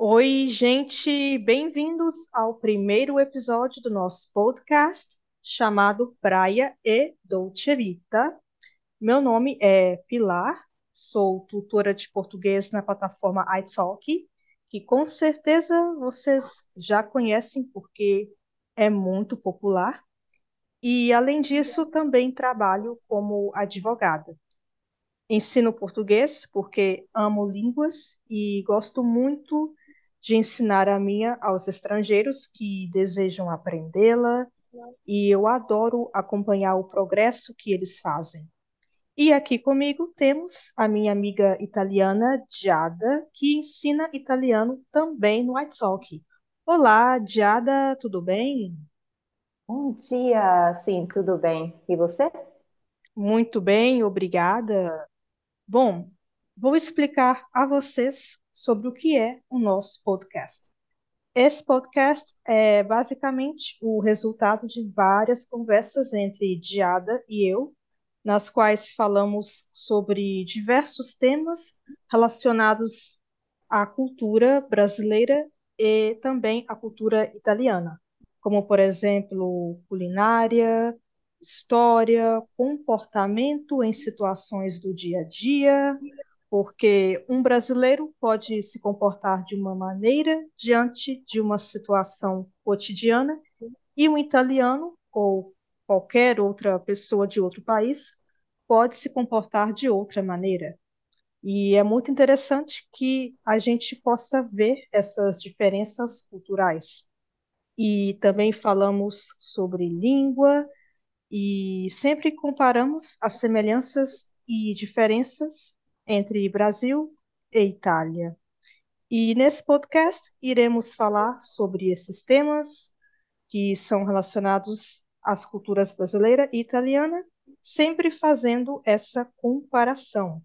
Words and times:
Oi, 0.00 0.46
gente, 0.48 1.38
bem-vindos 1.38 2.14
ao 2.32 2.54
primeiro 2.54 3.18
episódio 3.18 3.82
do 3.82 3.90
nosso 3.90 4.30
podcast 4.32 5.18
chamado 5.42 6.16
Praia 6.20 6.72
e 6.84 7.16
Dolce 7.24 7.74
Vita. 7.74 8.38
Meu 9.00 9.20
nome 9.20 9.58
é 9.60 9.96
Pilar, 10.06 10.56
sou 10.92 11.40
tutora 11.46 11.92
de 11.92 12.08
português 12.12 12.70
na 12.70 12.80
plataforma 12.80 13.44
iTalk, 13.58 14.24
que 14.68 14.80
com 14.80 15.04
certeza 15.04 15.74
vocês 15.98 16.62
já 16.76 17.02
conhecem 17.02 17.64
porque 17.64 18.32
é 18.76 18.88
muito 18.88 19.36
popular. 19.36 20.04
E, 20.80 21.12
além 21.12 21.40
disso, 21.40 21.84
também 21.86 22.30
trabalho 22.30 23.00
como 23.08 23.50
advogada. 23.52 24.32
Ensino 25.28 25.72
português 25.72 26.46
porque 26.52 27.04
amo 27.12 27.50
línguas 27.50 28.16
e 28.30 28.62
gosto 28.62 29.02
muito 29.02 29.74
de 30.20 30.36
ensinar 30.36 30.88
a 30.88 30.98
minha 30.98 31.38
aos 31.40 31.68
estrangeiros 31.68 32.46
que 32.46 32.88
desejam 32.92 33.50
aprendê-la, 33.50 34.46
e 35.06 35.32
eu 35.32 35.46
adoro 35.46 36.10
acompanhar 36.12 36.76
o 36.76 36.84
progresso 36.84 37.54
que 37.56 37.72
eles 37.72 37.98
fazem. 37.98 38.46
E 39.16 39.32
aqui 39.32 39.58
comigo 39.58 40.12
temos 40.14 40.70
a 40.76 40.86
minha 40.86 41.10
amiga 41.10 41.56
italiana, 41.60 42.40
Giada, 42.50 43.26
que 43.34 43.56
ensina 43.56 44.08
italiano 44.12 44.80
também 44.92 45.44
no 45.44 45.58
iTalk. 45.58 46.22
Olá, 46.64 47.18
Giada, 47.18 47.96
tudo 48.00 48.22
bem? 48.22 48.76
Bom 49.66 49.92
dia, 49.92 50.74
sim, 50.76 51.06
tudo 51.06 51.36
bem. 51.36 51.74
E 51.88 51.96
você? 51.96 52.30
Muito 53.16 53.60
bem, 53.60 54.04
obrigada. 54.04 55.08
Bom, 55.66 56.08
vou 56.56 56.76
explicar 56.76 57.46
a 57.52 57.66
vocês 57.66 58.38
sobre 58.58 58.88
o 58.88 58.92
que 58.92 59.16
é 59.16 59.40
o 59.48 59.56
nosso 59.56 60.02
podcast. 60.02 60.68
Esse 61.32 61.64
podcast 61.64 62.34
é 62.44 62.82
basicamente 62.82 63.78
o 63.80 64.00
resultado 64.00 64.66
de 64.66 64.82
várias 64.90 65.44
conversas 65.44 66.12
entre 66.12 66.58
Diada 66.58 67.22
e 67.28 67.48
eu, 67.48 67.72
nas 68.24 68.50
quais 68.50 68.90
falamos 68.90 69.68
sobre 69.72 70.44
diversos 70.44 71.14
temas 71.14 71.74
relacionados 72.10 73.20
à 73.70 73.86
cultura 73.86 74.60
brasileira 74.60 75.48
e 75.78 76.16
também 76.16 76.64
à 76.66 76.74
cultura 76.74 77.30
italiana, 77.36 78.00
como, 78.40 78.66
por 78.66 78.80
exemplo, 78.80 79.80
culinária, 79.88 80.98
história, 81.40 82.42
comportamento 82.56 83.84
em 83.84 83.92
situações 83.92 84.80
do 84.80 84.92
dia 84.92 85.20
a 85.20 85.24
dia, 85.24 85.96
porque 86.50 87.24
um 87.28 87.42
brasileiro 87.42 88.14
pode 88.20 88.62
se 88.62 88.78
comportar 88.80 89.44
de 89.44 89.54
uma 89.56 89.74
maneira 89.74 90.46
diante 90.56 91.22
de 91.26 91.40
uma 91.40 91.58
situação 91.58 92.50
cotidiana 92.64 93.38
e 93.96 94.08
um 94.08 94.18
italiano 94.18 94.96
ou 95.12 95.54
qualquer 95.86 96.40
outra 96.40 96.78
pessoa 96.78 97.26
de 97.26 97.40
outro 97.40 97.62
país 97.62 98.12
pode 98.66 98.96
se 98.96 99.10
comportar 99.10 99.72
de 99.72 99.88
outra 99.88 100.22
maneira. 100.22 100.78
E 101.42 101.74
é 101.76 101.82
muito 101.82 102.10
interessante 102.10 102.88
que 102.92 103.36
a 103.46 103.58
gente 103.58 103.96
possa 103.96 104.42
ver 104.42 104.86
essas 104.92 105.40
diferenças 105.40 106.22
culturais. 106.30 107.06
E 107.78 108.14
também 108.20 108.52
falamos 108.52 109.28
sobre 109.38 109.88
língua 109.88 110.66
e 111.30 111.88
sempre 111.90 112.32
comparamos 112.32 113.16
as 113.20 113.34
semelhanças 113.34 114.28
e 114.48 114.74
diferenças 114.74 115.74
entre 116.08 116.48
Brasil 116.48 117.14
e 117.52 117.60
Itália. 117.60 118.34
E 119.10 119.34
nesse 119.34 119.64
podcast 119.64 120.32
iremos 120.42 120.94
falar 120.94 121.40
sobre 121.42 121.90
esses 121.90 122.22
temas 122.22 122.90
que 123.48 123.76
são 123.76 124.04
relacionados 124.04 125.04
às 125.22 125.44
culturas 125.44 125.92
brasileira 125.92 126.48
e 126.52 126.60
italiana, 126.60 127.22
sempre 127.62 128.10
fazendo 128.10 128.82
essa 128.84 129.24
comparação. 129.36 130.42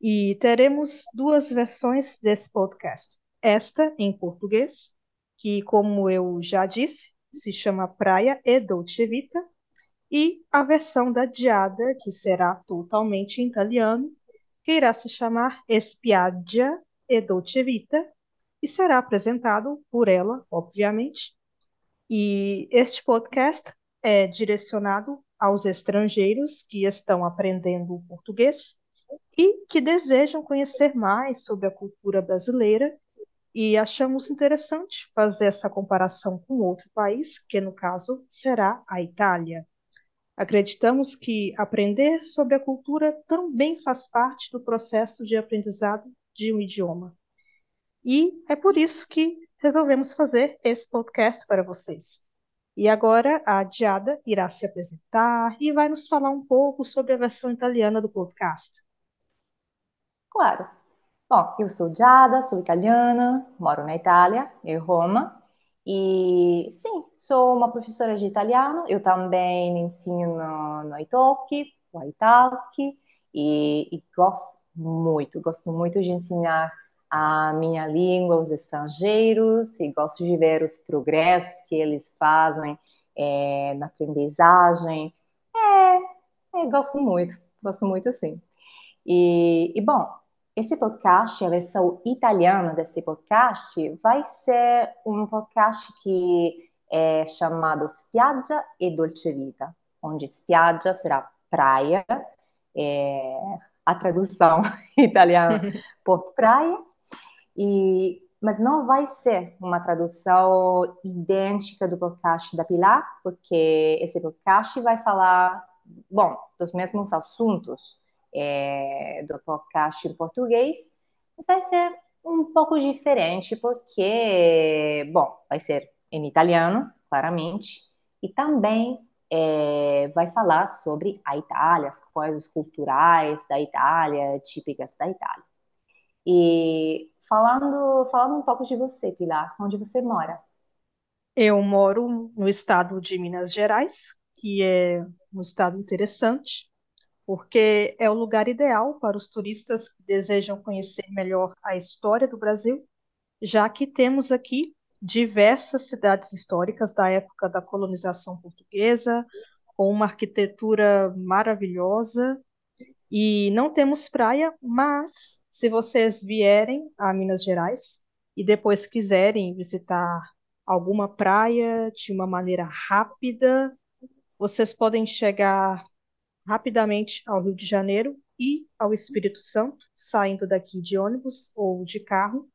E 0.00 0.36
teremos 0.40 1.04
duas 1.14 1.50
versões 1.50 2.18
desse 2.18 2.50
podcast. 2.50 3.18
Esta 3.40 3.94
em 3.98 4.12
português, 4.12 4.90
que, 5.36 5.62
como 5.62 6.08
eu 6.10 6.38
já 6.42 6.66
disse, 6.66 7.12
se 7.32 7.52
chama 7.52 7.88
Praia 7.88 8.40
e 8.44 8.60
Dolce 8.60 9.06
Vita, 9.06 9.42
e 10.10 10.42
a 10.50 10.62
versão 10.62 11.10
da 11.10 11.24
Diada, 11.24 11.96
que 12.02 12.12
será 12.12 12.56
totalmente 12.66 13.40
em 13.40 13.46
italiano, 13.46 14.12
que 14.62 14.72
irá 14.72 14.92
se 14.92 15.08
chamar 15.08 15.62
Espiaggia 15.68 16.80
e 17.08 17.20
Dolce 17.20 17.62
Vita, 17.62 18.04
e 18.62 18.68
será 18.68 18.98
apresentado 18.98 19.82
por 19.90 20.08
ela, 20.08 20.46
obviamente. 20.50 21.34
E 22.08 22.68
este 22.70 23.02
podcast 23.04 23.72
é 24.02 24.26
direcionado 24.26 25.18
aos 25.38 25.64
estrangeiros 25.64 26.64
que 26.68 26.84
estão 26.84 27.24
aprendendo 27.24 28.04
português 28.08 28.76
e 29.36 29.64
que 29.66 29.80
desejam 29.80 30.42
conhecer 30.42 30.94
mais 30.94 31.44
sobre 31.44 31.66
a 31.66 31.70
cultura 31.70 32.22
brasileira 32.22 32.96
e 33.54 33.76
achamos 33.76 34.30
interessante 34.30 35.10
fazer 35.14 35.46
essa 35.46 35.68
comparação 35.68 36.38
com 36.38 36.54
outro 36.60 36.88
país, 36.94 37.38
que 37.38 37.60
no 37.60 37.72
caso 37.72 38.24
será 38.28 38.82
a 38.88 39.02
Itália. 39.02 39.66
Acreditamos 40.42 41.14
que 41.14 41.54
aprender 41.56 42.20
sobre 42.20 42.56
a 42.56 42.58
cultura 42.58 43.16
também 43.28 43.78
faz 43.78 44.08
parte 44.08 44.50
do 44.50 44.58
processo 44.58 45.24
de 45.24 45.36
aprendizado 45.36 46.12
de 46.34 46.52
um 46.52 46.60
idioma. 46.60 47.16
E 48.04 48.32
é 48.48 48.56
por 48.56 48.76
isso 48.76 49.06
que 49.06 49.38
resolvemos 49.58 50.12
fazer 50.12 50.58
esse 50.64 50.90
podcast 50.90 51.46
para 51.46 51.62
vocês. 51.62 52.20
E 52.76 52.88
agora 52.88 53.40
a 53.46 53.62
Diada 53.62 54.20
irá 54.26 54.48
se 54.48 54.66
apresentar 54.66 55.56
e 55.60 55.70
vai 55.70 55.88
nos 55.88 56.08
falar 56.08 56.30
um 56.30 56.44
pouco 56.44 56.84
sobre 56.84 57.12
a 57.12 57.18
versão 57.18 57.48
italiana 57.48 58.02
do 58.02 58.08
podcast. 58.08 58.82
Claro. 60.28 60.68
Bom, 61.30 61.54
eu 61.60 61.68
sou 61.68 61.94
Giada, 61.94 62.42
sou 62.42 62.58
italiana, 62.58 63.46
moro 63.60 63.84
na 63.84 63.94
Itália, 63.94 64.50
em 64.64 64.76
Roma, 64.76 65.40
e 65.86 66.68
sim, 66.72 67.04
sou 67.16 67.56
uma 67.56 67.70
professora 67.72 68.16
de 68.16 68.26
italiano, 68.26 68.84
eu 68.88 69.02
também 69.02 69.78
ensino 69.78 70.36
no 70.84 70.98
Italki, 71.00 71.72
no 71.92 72.04
Italki, 72.08 72.96
e, 73.34 73.88
e 73.96 74.02
gosto 74.16 74.58
muito, 74.74 75.40
gosto 75.40 75.72
muito 75.72 76.00
de 76.00 76.10
ensinar 76.12 76.72
a 77.10 77.52
minha 77.54 77.86
língua 77.86 78.36
aos 78.36 78.50
estrangeiros 78.50 79.78
e 79.80 79.92
gosto 79.92 80.24
de 80.24 80.36
ver 80.36 80.62
os 80.62 80.76
progressos 80.76 81.60
que 81.68 81.74
eles 81.74 82.14
fazem 82.18 82.78
é, 83.16 83.74
na 83.74 83.86
aprendizagem. 83.86 85.12
É, 85.54 85.96
é, 86.60 86.66
gosto 86.70 86.98
muito, 86.98 87.36
gosto 87.62 87.84
muito 87.86 88.12
sim. 88.12 88.40
E, 89.06 89.72
e 89.76 89.80
bom, 89.82 90.06
esse 90.54 90.76
podcast, 90.76 91.42
a 91.44 91.48
versão 91.48 92.00
italiana 92.04 92.74
desse 92.74 93.00
podcast, 93.00 93.98
vai 94.02 94.22
ser 94.22 94.90
um 95.06 95.26
podcast 95.26 95.90
que 96.02 96.70
é 96.90 97.24
chamado 97.24 97.88
Spiaggia 97.88 98.62
e 98.78 98.94
Dolce 98.94 99.32
Vita, 99.32 99.74
onde 100.02 100.28
spiaggia 100.28 100.92
será 100.92 101.30
praia, 101.50 102.04
é, 102.76 103.58
a 103.84 103.94
tradução 103.94 104.62
italiana 104.98 105.58
por 106.04 106.34
praia, 106.34 106.78
e, 107.56 108.20
mas 108.38 108.58
não 108.58 108.86
vai 108.86 109.06
ser 109.06 109.56
uma 109.58 109.80
tradução 109.80 110.98
idêntica 111.02 111.88
do 111.88 111.96
podcast 111.96 112.54
da 112.54 112.64
Pilar, 112.64 113.20
porque 113.24 113.98
esse 114.02 114.20
podcast 114.20 114.78
vai 114.82 115.02
falar, 115.02 115.66
bom, 116.10 116.36
dos 116.58 116.74
mesmos 116.74 117.10
assuntos, 117.10 118.01
é, 118.34 119.24
do 119.28 119.38
podcast 119.40 120.06
em 120.06 120.14
português, 120.14 120.76
vai 121.46 121.62
ser 121.62 121.96
um 122.24 122.52
pouco 122.52 122.78
diferente, 122.78 123.56
porque, 123.56 125.10
bom, 125.12 125.36
vai 125.48 125.58
ser 125.58 125.90
em 126.10 126.26
italiano, 126.26 126.90
claramente, 127.08 127.82
e 128.22 128.28
também 128.28 128.98
é, 129.30 130.08
vai 130.14 130.30
falar 130.30 130.68
sobre 130.70 131.20
a 131.24 131.36
Itália, 131.36 131.88
as 131.88 132.00
coisas 132.12 132.46
culturais 132.46 133.44
da 133.48 133.60
Itália, 133.60 134.38
típicas 134.40 134.94
da 134.96 135.08
Itália. 135.08 135.44
E 136.26 137.10
falando, 137.28 138.06
falando 138.10 138.36
um 138.38 138.42
pouco 138.42 138.64
de 138.64 138.76
você, 138.76 139.10
Pilar, 139.12 139.56
onde 139.60 139.76
você 139.76 140.00
mora? 140.00 140.38
Eu 141.34 141.62
moro 141.62 142.30
no 142.36 142.48
estado 142.48 143.00
de 143.00 143.18
Minas 143.18 143.52
Gerais, 143.52 144.14
que 144.36 144.62
é 144.62 145.04
um 145.32 145.40
estado 145.40 145.78
interessante, 145.78 146.70
porque 147.26 147.96
é 147.98 148.10
o 148.10 148.14
lugar 148.14 148.48
ideal 148.48 148.98
para 148.98 149.16
os 149.16 149.28
turistas 149.28 149.88
que 149.88 150.02
desejam 150.02 150.60
conhecer 150.62 151.04
melhor 151.10 151.54
a 151.62 151.76
história 151.76 152.26
do 152.26 152.36
Brasil, 152.36 152.86
já 153.40 153.68
que 153.68 153.86
temos 153.86 154.32
aqui 154.32 154.74
diversas 155.00 155.88
cidades 155.88 156.32
históricas 156.32 156.94
da 156.94 157.08
época 157.08 157.48
da 157.48 157.60
colonização 157.60 158.36
portuguesa, 158.36 159.26
com 159.76 159.90
uma 159.90 160.04
arquitetura 160.04 161.12
maravilhosa, 161.16 162.40
e 163.10 163.50
não 163.50 163.72
temos 163.72 164.08
praia, 164.08 164.54
mas 164.62 165.40
se 165.50 165.68
vocês 165.68 166.22
vierem 166.22 166.90
a 166.96 167.12
Minas 167.12 167.44
Gerais, 167.44 168.00
e 168.36 168.44
depois 168.44 168.86
quiserem 168.86 169.54
visitar 169.54 170.22
alguma 170.64 171.08
praia 171.08 171.90
de 171.90 172.12
uma 172.12 172.26
maneira 172.26 172.64
rápida, 172.88 173.76
vocês 174.38 174.72
podem 174.72 175.06
chegar 175.06 175.84
rapidamente 176.46 177.22
ao 177.26 177.42
Rio 177.42 177.54
de 177.54 177.66
Janeiro 177.66 178.16
e 178.38 178.66
ao 178.78 178.92
Espírito 178.92 179.38
Santo, 179.38 179.86
saindo 179.94 180.46
daqui 180.46 180.80
de 180.80 180.98
ônibus 180.98 181.50
ou 181.54 181.84
de 181.84 182.00
carro. 182.00 182.48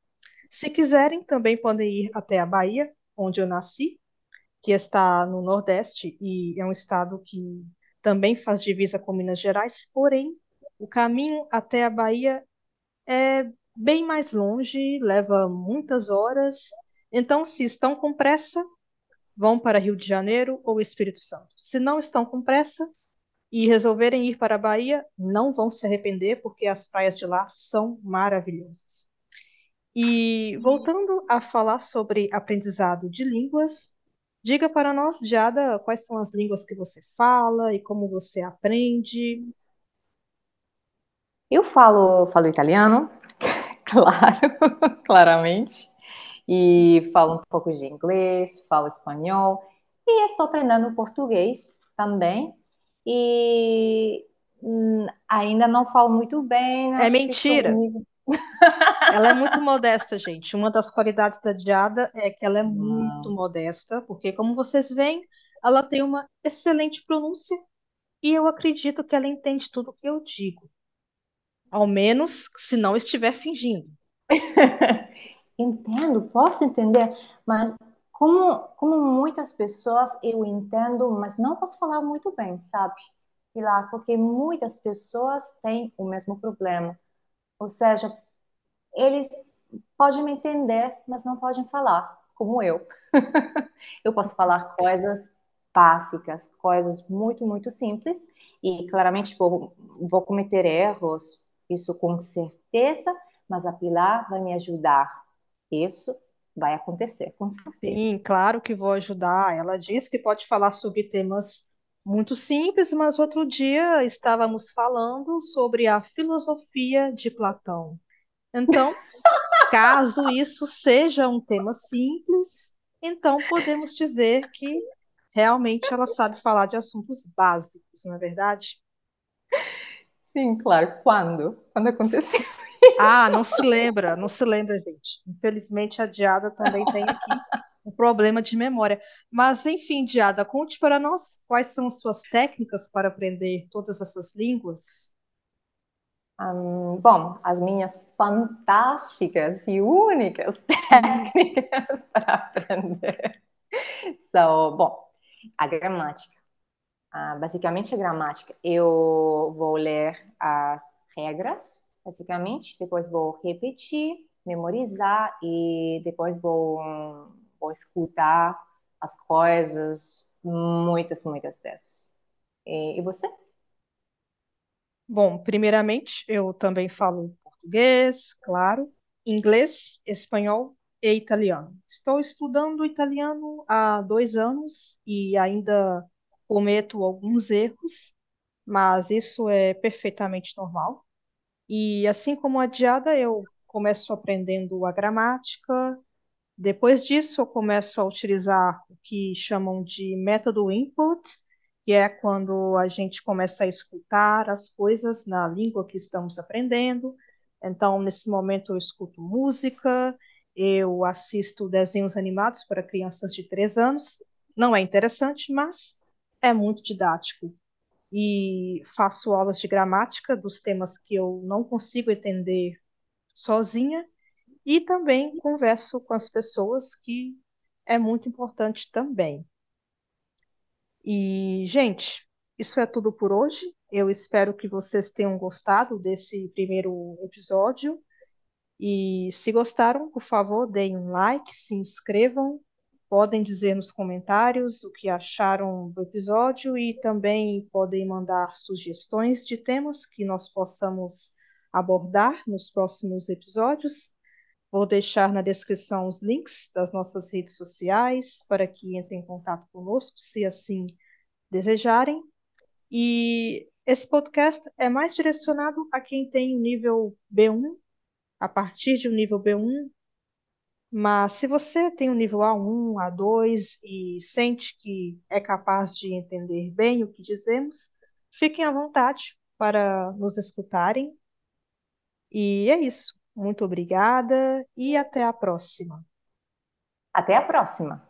Se 0.50 0.70
quiserem, 0.70 1.24
também 1.24 1.58
podem 1.58 2.06
ir 2.06 2.12
até 2.14 2.40
a 2.40 2.46
Bahia, 2.46 2.92
onde 3.16 3.40
eu 3.42 3.48
nasci, 3.48 4.00
que 4.62 4.72
está 4.72 5.26
no 5.26 5.42
Nordeste 5.42 6.18
e 6.20 6.60
é 6.60 6.66
um 6.66 6.72
estado 6.72 7.22
que 7.26 7.66
também 8.02 8.36
faz 8.36 8.64
divisa 8.64 8.98
com 9.00 9.14
Minas 9.14 9.40
Gerais, 9.40 9.90
porém, 9.94 10.36
o 10.80 10.88
caminho 10.88 11.48
até 11.52 11.84
a 11.84 11.90
Bahia 11.90 12.44
é 13.08 13.50
bem 13.76 14.06
mais 14.06 14.34
longe, 14.34 15.00
leva 15.02 15.48
muitas 15.48 16.10
horas. 16.10 16.70
Então, 17.12 17.46
se 17.46 17.64
estão 17.64 17.96
com 17.96 18.14
pressa, 18.14 18.64
vão 19.36 19.60
para 19.60 19.80
Rio 19.80 19.96
de 19.96 20.06
Janeiro 20.06 20.60
ou 20.64 20.82
Espírito 20.82 21.20
Santo. 21.20 21.54
Se 21.58 21.80
não 21.80 22.00
estão 22.00 22.26
com 22.26 22.42
pressa 22.42 22.88
e 23.52 23.68
resolverem 23.68 24.28
ir 24.28 24.38
para 24.38 24.56
a 24.56 24.58
Bahia, 24.58 25.06
não 25.18 25.54
vão 25.54 25.70
se 25.70 25.86
arrepender, 25.86 26.42
porque 26.42 26.68
as 26.68 26.88
praias 26.88 27.18
de 27.18 27.26
lá 27.26 27.48
são 27.48 28.00
maravilhosas. 28.04 29.08
E 29.96 30.58
voltando 30.62 31.26
a 31.28 31.42
falar 31.42 31.80
sobre 31.80 32.30
aprendizado 32.32 33.10
de 33.10 33.24
línguas, 33.24 33.92
diga 34.44 34.70
para 34.70 34.94
nós, 34.94 35.20
Jada, 35.20 35.80
quais 35.80 36.06
são 36.06 36.18
as 36.20 36.34
línguas 36.34 36.66
que 36.66 36.76
você 36.76 37.02
fala 37.18 37.74
e 37.74 37.82
como 37.82 38.08
você 38.08 38.42
aprende. 38.42 39.44
Eu 41.50 41.64
falo, 41.64 42.28
falo 42.28 42.48
italiano, 42.48 43.10
claro, 43.86 44.40
claramente, 45.06 45.90
e 46.48 47.10
falo 47.14 47.36
um 47.36 47.44
pouco 47.50 47.72
de 47.72 47.86
inglês, 47.86 48.62
falo 48.68 48.88
espanhol, 48.88 49.64
e 50.06 50.26
estou 50.26 50.46
aprendendo 50.46 50.94
português 50.96 51.78
também, 51.96 52.54
e 53.10 54.26
hum, 54.62 55.08
ainda 55.30 55.66
não 55.66 55.86
falo 55.86 56.10
muito 56.10 56.44
bem. 56.44 56.94
É 56.96 57.10
mentira. 57.10 57.74
Ela 59.14 59.30
é 59.30 59.34
muito 59.34 59.62
modesta, 59.62 60.20
gente. 60.20 60.54
Uma 60.58 60.70
das 60.70 60.90
qualidades 60.90 61.42
da 61.42 61.54
Diada 61.54 62.12
é 62.14 62.30
que 62.30 62.46
ela 62.46 62.60
é 62.60 62.64
muito 62.64 63.32
modesta, 63.32 64.02
porque, 64.02 64.34
como 64.34 64.54
vocês 64.54 64.90
veem, 64.90 65.22
ela 65.64 65.82
tem 65.82 66.04
uma 66.04 66.28
excelente 66.44 67.06
pronúncia 67.06 67.58
e 68.22 68.34
eu 68.34 68.46
acredito 68.46 69.02
que 69.02 69.16
ela 69.16 69.28
entende 69.28 69.72
tudo 69.72 69.92
o 69.92 69.94
que 69.94 70.10
eu 70.10 70.22
digo. 70.22 70.70
Ao 71.72 71.88
menos 71.88 72.50
se 72.58 72.76
não 72.76 72.98
estiver 72.98 73.32
fingindo. 73.32 73.88
Entendo, 75.58 76.24
posso 76.24 76.66
entender, 76.66 77.16
mas 77.46 77.74
como, 78.18 78.60
como 78.78 78.98
muitas 79.00 79.54
pessoas 79.54 80.12
eu 80.24 80.44
entendo, 80.46 81.12
mas 81.12 81.38
não 81.38 81.56
posso 81.56 81.78
falar 81.80 82.02
muito 82.02 82.34
bem, 82.36 82.60
sabe? 82.60 82.96
E 83.56 83.62
lá, 83.62 83.84
porque 83.92 84.18
muitas 84.18 84.78
pessoas 84.78 85.44
têm 85.64 85.94
o 85.98 86.06
mesmo 86.06 86.40
problema. 86.40 87.00
Ou 87.60 87.70
seja, 87.70 88.16
eles 88.96 89.30
podem 89.98 90.24
me 90.24 90.34
entender, 90.34 90.96
mas 91.08 91.24
não 91.26 91.38
podem 91.38 91.68
falar, 91.70 92.20
como 92.36 92.62
eu. 92.64 92.88
eu 94.04 94.14
posso 94.14 94.36
falar 94.36 94.76
coisas 94.78 95.30
básicas, 95.74 96.48
coisas 96.60 97.08
muito, 97.08 97.46
muito 97.46 97.70
simples, 97.72 98.28
e 98.64 98.88
claramente 98.90 99.38
vou 99.38 100.22
cometer 100.24 100.66
erros, 100.66 101.44
isso 101.70 101.94
com 101.94 102.18
certeza, 102.18 103.14
mas 103.48 103.66
a 103.66 103.74
Pilar 103.74 104.28
vai 104.30 104.42
me 104.42 104.54
ajudar. 104.54 105.26
Isso 105.72 106.16
vai 106.58 106.74
acontecer, 106.74 107.34
com 107.38 107.50
certeza. 107.50 107.96
Sim, 107.96 108.20
claro 108.24 108.62
que 108.62 108.76
vou 108.76 108.92
ajudar. 108.94 109.56
Ela 109.56 109.78
diz 109.78 110.08
que 110.08 110.20
pode 110.20 110.48
falar 110.48 110.72
sobre 110.72 111.04
temas 111.04 111.64
muito 112.06 112.36
simples, 112.36 112.92
mas 112.94 113.20
outro 113.20 113.46
dia 113.46 114.04
estávamos 114.04 114.72
falando 114.72 115.42
sobre 115.42 115.88
a 115.88 116.02
filosofia 116.02 117.12
de 117.12 117.30
Platão. 117.30 118.00
Então, 118.54 118.94
caso 119.72 120.30
isso 120.30 120.66
seja 120.66 121.28
um 121.28 121.42
tema 121.42 121.74
simples, 121.74 122.74
então 123.02 123.38
podemos 123.50 123.94
dizer 123.94 124.50
que 124.52 124.82
realmente 125.32 125.94
ela 125.94 126.06
sabe 126.08 126.42
falar 126.42 126.66
de 126.66 126.78
assuntos 126.78 127.26
básicos, 127.36 128.04
não 128.06 128.16
é 128.16 128.18
verdade? 128.18 128.80
Sim, 130.34 130.58
claro. 130.58 131.02
Quando? 131.04 131.58
Quando 131.74 131.88
aconteceu? 131.90 132.40
Ah, 132.98 133.30
não 133.30 133.44
se 133.44 133.62
lembra, 133.62 134.16
não 134.16 134.28
se 134.28 134.44
lembra, 134.46 134.80
gente. 134.80 135.22
Infelizmente, 135.28 136.02
a 136.02 136.06
Diada 136.06 136.52
também 136.52 136.86
tem 136.86 137.04
aqui 137.04 137.32
um 137.86 137.92
problema 137.92 138.42
de 138.42 138.56
memória. 138.58 139.02
Mas, 139.32 139.66
enfim, 139.66 140.06
Diada, 140.06 140.44
conte 140.46 140.80
para 140.80 141.00
nós 141.00 141.42
quais 141.48 141.68
são 141.68 141.90
suas 141.90 142.22
técnicas 142.24 142.90
para 142.92 143.08
aprender 143.10 143.68
todas 143.72 144.02
essas 144.02 144.36
línguas. 144.36 145.14
Um, 146.40 146.98
bom, 147.02 147.38
as 147.44 147.60
minhas 147.60 147.98
fantásticas 148.16 149.68
e 149.68 149.82
únicas 149.82 150.62
técnicas 150.90 152.04
para 152.14 152.34
aprender 152.36 153.42
são, 154.32 154.76
bom, 154.78 155.10
a 155.58 155.68
gramática. 155.68 156.34
Uh, 157.16 157.40
basicamente, 157.40 157.96
a 157.96 158.00
gramática. 158.00 158.56
Eu 158.64 159.54
vou 159.58 159.78
ler 159.78 160.28
as 160.40 160.84
regras, 161.18 161.87
basicamente, 162.08 162.78
depois 162.80 163.10
vou 163.12 163.42
repetir, 163.46 164.16
memorizar 164.46 165.38
e 165.44 166.02
depois 166.06 166.42
vou, 166.42 166.80
vou 167.60 167.72
escutar 167.72 168.60
as 169.02 169.16
coisas 169.28 170.28
muitas, 170.44 171.24
muitas 171.26 171.60
vezes. 171.62 172.10
E, 172.66 173.00
e 173.00 173.04
você? 173.04 173.28
Bom, 175.08 175.38
primeiramente, 175.42 176.26
eu 176.28 176.54
também 176.54 176.90
falo 176.90 177.36
português, 177.44 178.34
claro, 178.44 178.92
inglês, 179.26 180.02
espanhol 180.06 180.78
e 181.02 181.14
italiano. 181.14 181.78
Estou 181.88 182.20
estudando 182.20 182.86
italiano 182.86 183.64
há 183.68 184.02
dois 184.02 184.36
anos 184.36 185.00
e 185.06 185.38
ainda 185.38 186.06
cometo 186.48 187.04
alguns 187.04 187.50
erros, 187.52 188.14
mas 188.66 189.12
isso 189.12 189.50
é 189.50 189.76
perfeitamente 189.76 190.56
normal. 190.58 191.07
E 191.70 192.08
assim 192.08 192.36
como 192.36 192.60
a 192.60 192.66
Diada, 192.66 193.16
eu 193.18 193.44
começo 193.68 194.14
aprendendo 194.14 194.86
a 194.86 194.92
gramática. 194.92 196.00
Depois 196.58 197.06
disso, 197.06 197.42
eu 197.42 197.48
começo 197.48 198.02
a 198.02 198.06
utilizar 198.06 198.82
o 198.90 198.98
que 199.04 199.34
chamam 199.36 199.84
de 199.84 200.16
método 200.18 200.72
input, 200.72 201.22
que 201.86 201.94
é 201.94 202.10
quando 202.10 202.78
a 202.78 202.88
gente 202.88 203.24
começa 203.24 203.64
a 203.64 203.68
escutar 203.68 204.50
as 204.50 204.70
coisas 204.70 205.26
na 205.26 205.48
língua 205.48 205.86
que 205.88 205.98
estamos 205.98 206.38
aprendendo. 206.40 207.16
Então, 207.64 208.02
nesse 208.02 208.30
momento, 208.30 208.74
eu 208.74 208.78
escuto 208.78 209.22
música, 209.22 210.18
eu 210.56 211.06
assisto 211.06 211.70
desenhos 211.70 212.18
animados 212.18 212.64
para 212.66 212.84
crianças 212.84 213.34
de 213.34 213.44
três 213.48 213.78
anos. 213.78 214.18
Não 214.56 214.76
é 214.76 214.82
interessante, 214.82 215.52
mas 215.54 215.96
é 216.42 216.54
muito 216.54 216.84
didático. 216.84 217.54
E 218.12 218.82
faço 218.86 219.34
aulas 219.34 219.60
de 219.60 219.68
gramática 219.68 220.36
dos 220.36 220.60
temas 220.60 220.98
que 220.98 221.16
eu 221.16 221.42
não 221.46 221.64
consigo 221.64 222.12
entender 222.12 222.80
sozinha. 223.34 224.06
E 224.66 224.82
também 224.82 225.38
converso 225.38 226.00
com 226.02 226.14
as 226.14 226.30
pessoas, 226.30 226.96
que 226.96 227.38
é 227.86 227.98
muito 227.98 228.28
importante 228.28 228.92
também. 228.92 229.46
E, 231.06 231.64
gente, 231.66 232.28
isso 232.60 232.80
é 232.80 232.86
tudo 232.86 233.14
por 233.14 233.32
hoje. 233.32 233.66
Eu 233.92 234.10
espero 234.10 234.54
que 234.54 234.68
vocês 234.68 235.10
tenham 235.10 235.38
gostado 235.38 235.98
desse 235.98 236.50
primeiro 236.50 237.18
episódio. 237.24 238.02
E 238.80 239.30
se 239.32 239.52
gostaram, 239.52 240.12
por 240.12 240.22
favor, 240.22 240.68
deem 240.70 240.98
um 240.98 241.12
like, 241.12 241.56
se 241.56 241.76
inscrevam. 241.76 242.60
Podem 243.10 243.42
dizer 243.42 243.74
nos 243.76 243.90
comentários 243.90 244.84
o 244.84 244.92
que 244.92 245.08
acharam 245.08 245.90
do 245.92 246.02
episódio 246.02 246.78
e 246.78 247.00
também 247.00 247.66
podem 247.72 248.06
mandar 248.06 248.54
sugestões 248.54 249.46
de 249.46 249.58
temas 249.58 250.06
que 250.06 250.26
nós 250.26 250.50
possamos 250.52 251.32
abordar 251.72 252.44
nos 252.46 252.70
próximos 252.70 253.30
episódios. 253.30 254.12
Vou 254.70 254.86
deixar 254.86 255.32
na 255.32 255.42
descrição 255.42 256.08
os 256.08 256.22
links 256.22 256.70
das 256.74 256.92
nossas 256.92 257.32
redes 257.32 257.56
sociais 257.56 258.44
para 258.48 258.68
que 258.68 258.98
entrem 258.98 259.22
em 259.22 259.26
contato 259.26 259.66
conosco, 259.72 260.20
se 260.20 260.44
assim 260.44 260.88
desejarem. 261.50 262.22
E 262.92 263.70
esse 263.86 264.08
podcast 264.08 264.70
é 264.78 264.90
mais 264.90 265.16
direcionado 265.16 265.88
a 265.94 266.02
quem 266.02 266.30
tem 266.30 266.58
o 266.58 266.60
nível 266.60 267.18
B1, 267.34 267.78
a 268.38 268.50
partir 268.50 268.98
de 268.98 269.08
um 269.08 269.14
nível 269.14 269.40
B1. 269.40 269.90
Mas 270.92 271.34
se 271.34 271.48
você 271.48 271.92
tem 271.92 272.10
o 272.10 272.14
nível 272.14 272.40
A1, 272.40 273.00
A2 273.00 273.78
e 273.84 274.20
sente 274.22 274.76
que 274.78 275.20
é 275.30 275.40
capaz 275.40 275.96
de 275.96 276.14
entender 276.14 276.72
bem 276.72 277.04
o 277.04 277.12
que 277.12 277.22
dizemos, 277.22 277.90
fiquem 278.32 278.64
à 278.66 278.72
vontade 278.72 279.38
para 279.58 280.12
nos 280.14 280.38
escutarem. 280.38 281.14
E 282.32 282.70
é 282.70 282.80
isso. 282.80 283.14
Muito 283.36 283.66
obrigada 283.66 284.66
e 284.76 284.96
até 284.98 285.24
a 285.24 285.34
próxima. 285.34 286.06
Até 287.14 287.36
a 287.36 287.42
próxima! 287.42 288.07